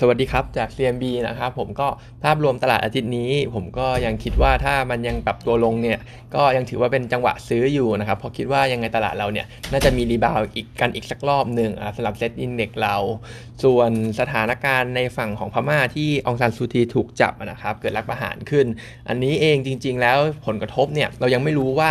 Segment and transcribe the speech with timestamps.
[0.00, 1.88] สวัสดีครับจาก CMB นะครับผมก็
[2.24, 5.98] ภาพรวมตลาดอาทิตย์นี้ ผมก็ยังคิดว่าถ้ามันยังปรับตัวลงเนี่ย
[6.34, 12.96] ก็ยังถือว่าเป็นจังหวะซื้ออยู่นะครับเพราะคิดว่ายังไงตลาดเราเนี่ยน่าจะมี rebound อีกกันอีกสักรอบหนึ่งสำหรับ SET Index เรา
[13.64, 18.66] ส่วนสถานการณ์ในฝั่งของพม่าที่อองซานซูจีถูกจับนะครับเกิดรัฐประหารขึ้น
[19.08, 21.90] อันนี้เองจริง ๆ แล้วผลกระทบเนี่ยเรายังไม่รู้ว่า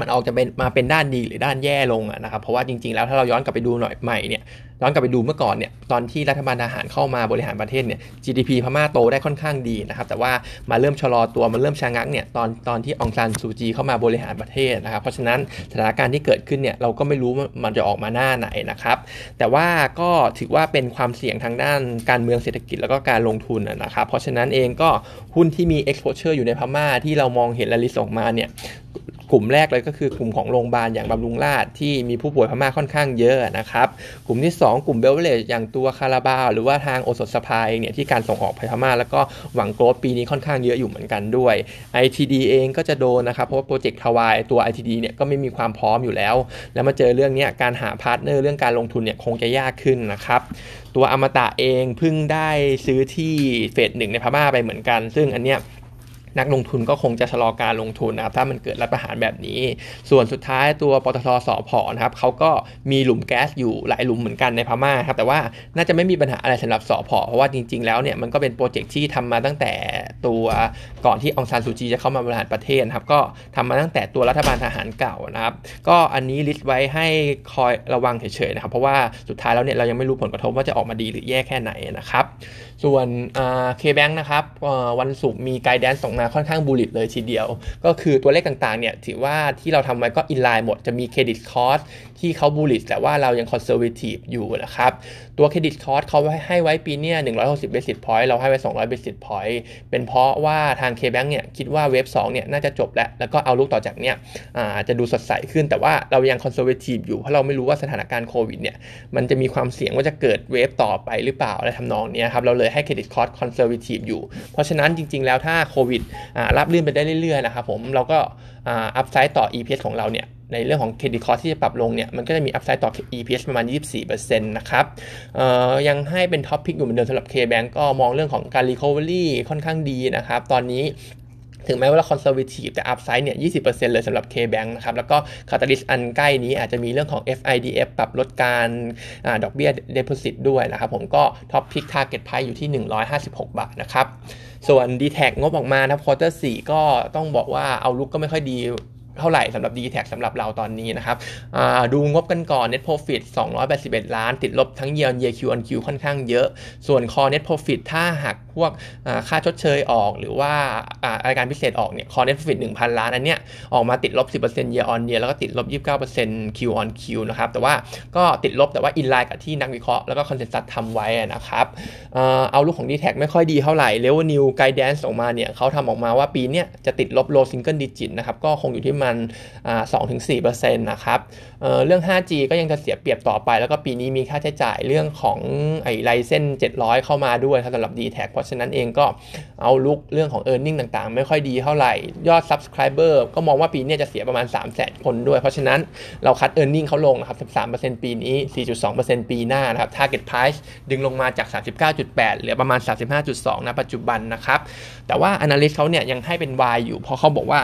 [0.00, 4.42] มันออกจะเป็นมาเป็นด้านดีหรือด้านแย่ลงนะครับเพราะว่าจริง ๆ แล้วถ้าเราย้อนกลับไปดูหน่อยไหมเนี่ย
[4.84, 10.32] ย้อนกลับไปดูเมื่อก่อนเนี่ยตอนที่รัฐบาลทหารเข้ามาบริหารประเทศเนี่ย GDP พม่าโตได้ค่อนข้างดีนะครับแต่ว่า
[10.70, 15.38] มาเริ่มชะลอตัวมันเริ่มชะงักเนี่ยตอนตอนที่องซานซูจีเข้ามาบริหารประเทศนะครับเพราะฉะนั้น
[15.72, 17.30] สถานการณ์ที่เกิดขึ้นเนี่ยเราก็ไม่รู้
[17.64, 18.96] มันจะออกมาหน้าไหนนะครับ
[19.38, 19.66] แต่ว่า
[20.00, 24.90] ก็ถือว่าเป็นความเสี่ยงทางด้านการเมืองเศรษฐกิจแล้วก็การลงทุนนะครับเพราะฉะนั้นเองก็
[25.34, 28.48] หุ้นที่มี exposure อยู่ในพม่าที่เรามองเห็นละลิสออกมาเนี่ย
[29.36, 33.88] กลุ่มแรกเลยก็คือกลุ่มของโรงพยาบาลอย่างบำรุงราษที่มีผู้ป่วยพม่าค่อนข้างเยอะนะครับ
[34.26, 39.20] กลุ่มที่ 2 กลุ่ม beverage อย่างตัวคาราบาวหรือว่าทางโอสถสภาเองเนี่ยที่การส่งออกไปพม่าแล้วก็
[39.54, 41.54] หวัง growth ปีนี้ค่อนข้างเยอะอยู่เหมือนกันด้วย
[42.04, 46.34] ITD เองก็จะโดนนะครับเพราะว่าโปรเจกต์ทวายตัว ITD เนี่ยก็ไม่มีความพร้อมอยู่แล้ว
[46.74, 50.40] แล้วมาเจอเรื่องนี้การหา partner เรื่องการลงทุนเนี่ยคงจะยากขึ้นนะครับ
[50.96, 52.50] ตัวอมตะเองเพิ่งได้
[52.86, 53.34] ซื้อที่
[53.72, 55.60] phase หนึ่งในพม่าไปเหมือนกัน ซึ่งอันเนี้ย
[56.38, 59.60] นักลงทุนก็คงจะชะลอการลงทุนนะครับถ้ามันเกิดรัฐประหารแบบนี้
[60.10, 62.50] ส่วนสุดท้ายตัวปตทสอพอนะครับเขาก็
[62.90, 65.38] มีหลุมแก๊สอยู่หลายหลุมเหมือนกันในพม่าครับแต่ว่า
[65.76, 69.72] น่าจะไม่มีปัญหาอะไรสำหรับสอพอเพราะว่าจริง ๆ แล้วเนี่ยมันก็เป็นโปรเจกต์ที่ทำมาตั้งแต่
[70.26, 70.44] ตัว
[71.06, 73.18] ก่อนที่อองซานซูจีจะเข้ามาบริหารประเทศครับก็
[73.56, 75.54] ทำมาตั้งแต่ตัวรัฐบาลทหารเก่านะครับ
[75.88, 77.06] ก็อันนี้ list ไว้ให้
[77.54, 78.96] คอยระวังเฉยๆนะครับเพราะว่า
[79.28, 82.24] สุดท้ายแล้วเนี่ยเรายังไม่รู้ผลกระทบว่าจะออกมาดีหรือแย่แค่ไหนนะครับ
[82.82, 83.06] ส่วน
[83.78, 84.44] KBank นะครับ
[85.00, 87.46] วันศุกร์มี guidance ส่งมาค่อนข้าง bullish เลยทีเดียว
[87.84, 91.80] ก็คือตัวเลขต่างๆเนี่ยถือว่าที่เราทำไว้ก็ in line หมดจะมี credit cost
[92.20, 94.92] ที่เขา bullish แต่ว่าเรายัง conservative อยู่นะครับ
[95.38, 103.08] ตัว credit cost เขาให้ไว้ปีนี้160 basis point เราให้ไว้ 200 basis point เป็นเพราะว่าทาง KBank เนี่ยคิดว่า wave 2เนี่ยน่าจะจบแล้ว
[103.18, 104.16] แล้วก็ outlook ต่อจากเนี่ย
[104.88, 108.76] จะดูสดใสขึ้นแต่ว่าเรายัง conservative อยู่ เพราะเราไม่รู้ว่าสถานการณ์โควิดเนี่ย
[109.16, 116.02] มันจะมีความเสี่ยงว่าจะเกิด wave ต่อไปหรือเปล่าอะไรทำนองนี้ครับเราเลยให้ credit cost conservative อยู่ เพราะฉะนั้นจริง ๆ แล้วถ้าโควิด
[116.58, 118.18] ราบรื่นไปได้เรื่อยๆนะครับผมเราก็
[118.68, 123.64] upside ต่อ EPS ของเราเนี่ย ในเรื่องของ credit cost ที่จะปรับลงเนี่ยมันก็จะมี upside ต่อ EPS ประมาณ
[124.06, 124.84] 24%นะครับ
[125.88, 130.84] ยังให้เป็น top pick อยู่เหมือนเดิมสำหรับ KBank ก็มองเรื่องของการ Recovery ค่อนข้างดีนะครับ ตอนนี้
[131.68, 135.16] ถึงแม้ว่าเรา conservative แต่ upside เนี่ย 20%เลยสำหรับ K-Bank นะครับ แล้วก็
[135.48, 138.68] catalyst อันใกล้นี้อาจจะมีเรื่องของ FIDF ปรับลดการ
[139.26, 142.68] อดอกเบี้ยเด p o s i t ด้วยนะครับ ผมก็top pick target price อยู่ที่
[143.14, 144.06] 156 บาทนะครับ
[144.68, 146.80] ส่วน d t แทงบออกมานะควอเตอร์4ก็
[147.16, 148.58] ต้องบอกว่า outlook ก็ไม่ค่อยดี
[149.18, 151.16] เท่าไหร่สำหรับ d t แทสำหรับเราตอนนี้นะครับ
[151.92, 153.22] ดูงบกันก่อน net profit
[153.68, 156.46] 281 ล้าน ติดลบทั้ง year on year Q on Q ค่อนข้างเยอะ
[156.86, 158.70] ส่วน core net profit ถ้าหักพวก
[159.28, 160.52] ค่าชดเชยออก หรือว่า
[161.26, 163.38] รายการพิเศษออกเนี่ย core net profit 1,000 ล้านอันเนี้ย
[163.74, 165.66] ออกมาติดลบ 10% year on year แล้วก็ติดลบ
[166.16, 167.74] 29% Q on Q นะครับ แต่ว่า
[168.16, 171.66] ก็ติดลบแต่ว่าอินไลน์กับที่นักวิเคราะห์แล้วก็คอนเซนแซสทำไว้นะครับ
[172.52, 179.16] เอาลูกของ d t แทไม่ค่อยดีเท่าไหร่ revenue guidance ออกมาเนี่ยเขาทำออกมาว่าปีเนี้ยจะติดลบ low single digit นะครับก็คงอยู่ที่มัน
[179.92, 181.20] สองถึงสี่เปอร์เซ็นต์นะครับ
[181.62, 185.38] เเรื่อง 5G ก็ยังจะเสียเปรียบต่อไป แล้วก็ปีนี้มีค่าใช้จ่ายเรื่องของ
[185.84, 186.44] ไอ้ไลเส้น
[186.74, 189.06] 700 เข้ามาด้วยสำหรับ d t แทเพราะฉะนั้นเองก็
[189.62, 191.92] เอาลุกเรื่องของ e a r n i n g ต่างๆ ไม่ค่อยดีเท่าไหร่
[192.28, 195.78] ยอด Subscriber ก็มองว่าปีนี้จะเสียประมาณ3 0 0 0 0 0คนด้วย เพราะฉะนั้น
[196.24, 197.38] เราคัด e a r n i n g เขาลงนะครับ
[197.74, 198.36] 13%ปีนี้
[198.84, 200.58] 4.2%ปีหน้านะครับ Target Price
[200.90, 201.48] ดึงลงมาจาก
[201.94, 202.80] 39.8 เหลือประมาณ
[203.24, 204.60] 35.2 นะปัจจุบันนะครับ
[205.06, 207.60] แต่ว่า Analyst เขาเนี่ยยังให้เป็น Y อยู่เพราะเขาบอกว่า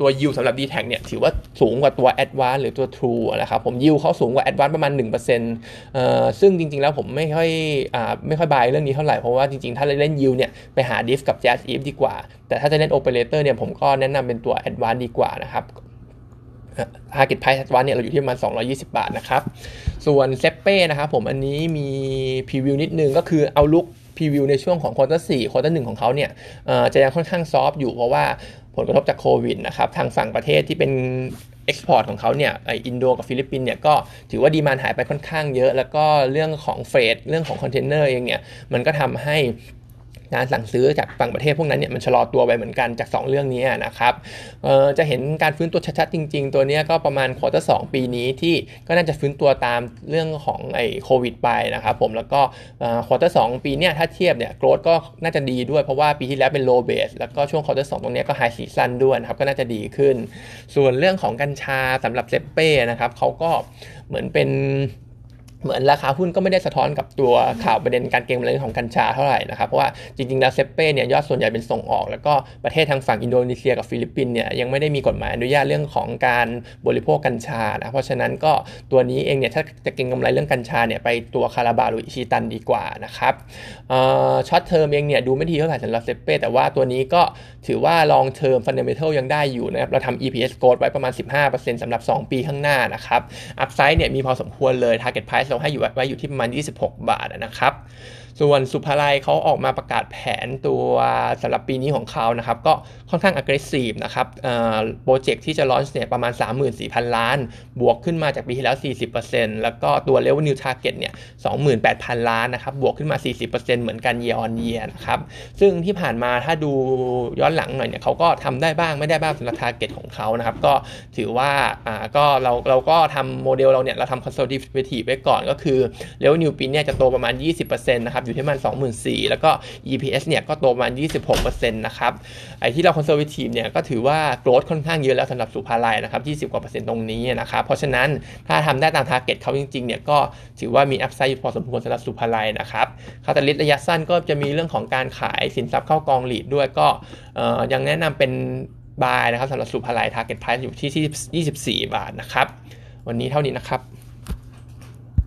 [0.00, 1.30] ตัวยิสำหรับ d t แทเนี่ยถือว่า
[1.60, 4.68] สูงกว่าตัว a d v a n c e หรือตัว True นะครับผมยิวเขาสูงกว่า a d v a n
[4.68, 7.50] c e ประมาณ 1%เอ่อซึ่งจริง ๆ แล้วผมไม่ค่อย
[7.94, 12.14] อ่าไม่ค่อยบายเรื่องนี้เท่าไหร่ เพราะว่าจริง ๆ ถ้าเล่นยิวเนี่ยไปหา diff กับ jazz if ดีกว่า
[12.48, 15.64] แต่ถ้าจะเล่น operator เนี่ยผมก็แนะนำเป็นตัว a d v a n c e ดีกว่านะครับ
[17.14, 19.42] target price advance เนี่ยเราอยู่ที่ประมาณ 220 บาทนะครับ
[20.06, 21.88] ส่วนเซ็ปเป้นะครับผมอันนี้มี
[22.48, 23.86] preview นิดนึงก็คือ outlook
[24.16, 26.30] preview ในช่วงของ quarter สี่ quarter หนึ่งของเขาเนี่ย
[26.92, 28.24] จะยังค่อนข้าง soft อยู่เพราะว่า
[28.78, 30.90] ผลกระทบจากโควิดนะครับทางฝั่งประเทศที่เป็น
[31.66, 33.94] export ของเขาเนี่ยไออินโดกับฟิลิปปินเนี่ยก็
[34.30, 38.42] ถือว่า demand หายไปค่อนข้างเยอะ แล้วก็เรื่องของ freight เรื่องของคอนเทนเนอร์เองเนี่ย
[38.72, 39.36] มันก็ทำให้
[40.34, 44.14] การสั่งซื้อจากฝั่งประเทศพวกนั้นเนี่ยมันชะลอตัวไปเหมือนกันจาก 2 เรื่องนี้นะครับ
[44.98, 48.54] จะเห็นการฟื้นตัวชัดๆ จริง ๆ ตัวนี้ก็ประมาณ quarter สองปีนี้ที่
[48.86, 49.80] ก็น่าจะฟื้นตัวตาม
[50.10, 52.40] เรื่องของไอ้โควิดไปนะครับผมแล้วก็
[53.06, 60.16] quarter สองปีนี้ถ้าเทียบเนี่ย growth ก็น่าจะดีด้วยเพราะว่าปีที่แล้วเป็น low base แล้วก็ช่วง quarter สองตรงนี้ก็ high season ด้วยนะครับก็น่าจะดีขึ้น
[60.74, 63.50] ส่วนเรื่องของกัญชาสำหรับเซ็ปเป้นะครับเขาก็
[64.08, 64.48] เหมือนเป็น
[65.62, 67.34] เหมือนราคาหุ้นก็ไม่ได้สะท้อนกับตัว
[67.64, 72.34] ข่าวประเด็นการเก็งกำไรของกัญชาเท่าไหร่นะครับ เพราะว่าจริงๆแล้วเซ็ปเป้เนี่ยยอดส่วนใหญ่เป็นส่งออก แล้วก็
[72.64, 76.46] ประเทศทางฝั่งอินโดนีเซียกับฟิลิปปินส์เนี่ยยังไม่ได้มีกฎหมายอนุญาตเรื่องของการ
[76.86, 78.52] บริโภคกัญชานะเพราะฉะนั้นก็
[78.92, 83.34] ตัวนี้เองเนี่ยถ้าจะเก็งกำไรเรื่องกัญชาเนี่ยไปตัวคาราบาวหรืออิชิตันดีกว่านะครับ
[84.48, 87.22] short term เองเนี่ยดูไม่ดีเท่าไหร่สำหรับเซ็ปเป้แต่ว่าตัวนี้ก็
[87.66, 91.12] ถือว่า long term fundamental ยังได้อยู่นะครับเราทำ EPS growth ไว้ประมาณ
[91.46, 93.22] 15%สำหรับ 2 ปีข้างหน้านะครับ
[93.60, 96.48] upside เนี่ยมีพอสมควรเลย target price เราให้อยู่ไว้อยู่ที่ประมาณ
[96.78, 97.72] 26 บาทนะครับ
[98.40, 100.84] ส่วนสุภาลัยเขาออกมาประกาศแผนตัว
[101.42, 102.72] สำหรับปีนี้ของเขานะครับ ก็
[103.10, 104.26] ค่อนข้าง aggressive นะครับ
[105.04, 106.32] โปรเจกต์ที่จะลอนช์เนี่ยประมาณ
[106.74, 107.38] 34,000 ล้าน
[107.80, 108.76] บวกขึ้นมาจากปีที่แล้ว
[109.18, 111.12] 40%แล้วก็ตัว revenue target เนี่ย
[111.70, 113.16] 28,000 ล้านนะครับ บวกขึ้นมา
[113.48, 115.20] 40%เหมือนกัน year on year นะครับ
[115.60, 116.72] ซึ่งที่ผ่านมาถ้าดู
[117.40, 120.72] ย้อนหลังหน่อยเนี่ยเขาก็ทำได้บ้างไม่ได้บ้างสำหรับ target ของเขานะครับ ก็
[121.16, 121.50] ถือว่า
[121.86, 125.78] อ่าก็เราเราก็ทำโมเดลเราเนี่ยเราทำ conservative ไว้ก่อนก็คือ
[126.22, 127.34] revenue ปีนี้จะโตประมาณ
[127.64, 129.50] 20%นะครับอยู่ที่มัน 24,000 แล้วก็
[129.92, 130.92] EPS เนี่ยก็โตประมาณ
[131.32, 132.12] 26%นะครับ
[132.60, 138.08] ไอ้ที่เรา conservative เนี่ยก็ถือว่า growth ค่อนข้างเยอะแล้วสำหรับสุภาลัยนะครับ20กว่าเปอร์เซ็นต์ตรงนี้นะครับเพราะฉะนั้น
[138.48, 140.18] ถ้าทำได้ตาม target เขาจริงๆเนี่ยก็
[140.60, 142.86] ถือว่ามี upside พอสมควรสำหรับสุภาลัยนะครับ
[143.24, 146.88] คาตาลิสระยะสั้นก็จะมีเรื่องของการขายสินทรัพย์เข้ากองหลีดด้วยก็
[147.72, 148.32] ยังแนะนำเป็น
[149.04, 152.46] บายนะครับสำหรับสุภาลัย target price อยู่ที่ 24 บาทนะครับ
[153.08, 153.80] วันนี้เท่านี้นะครับ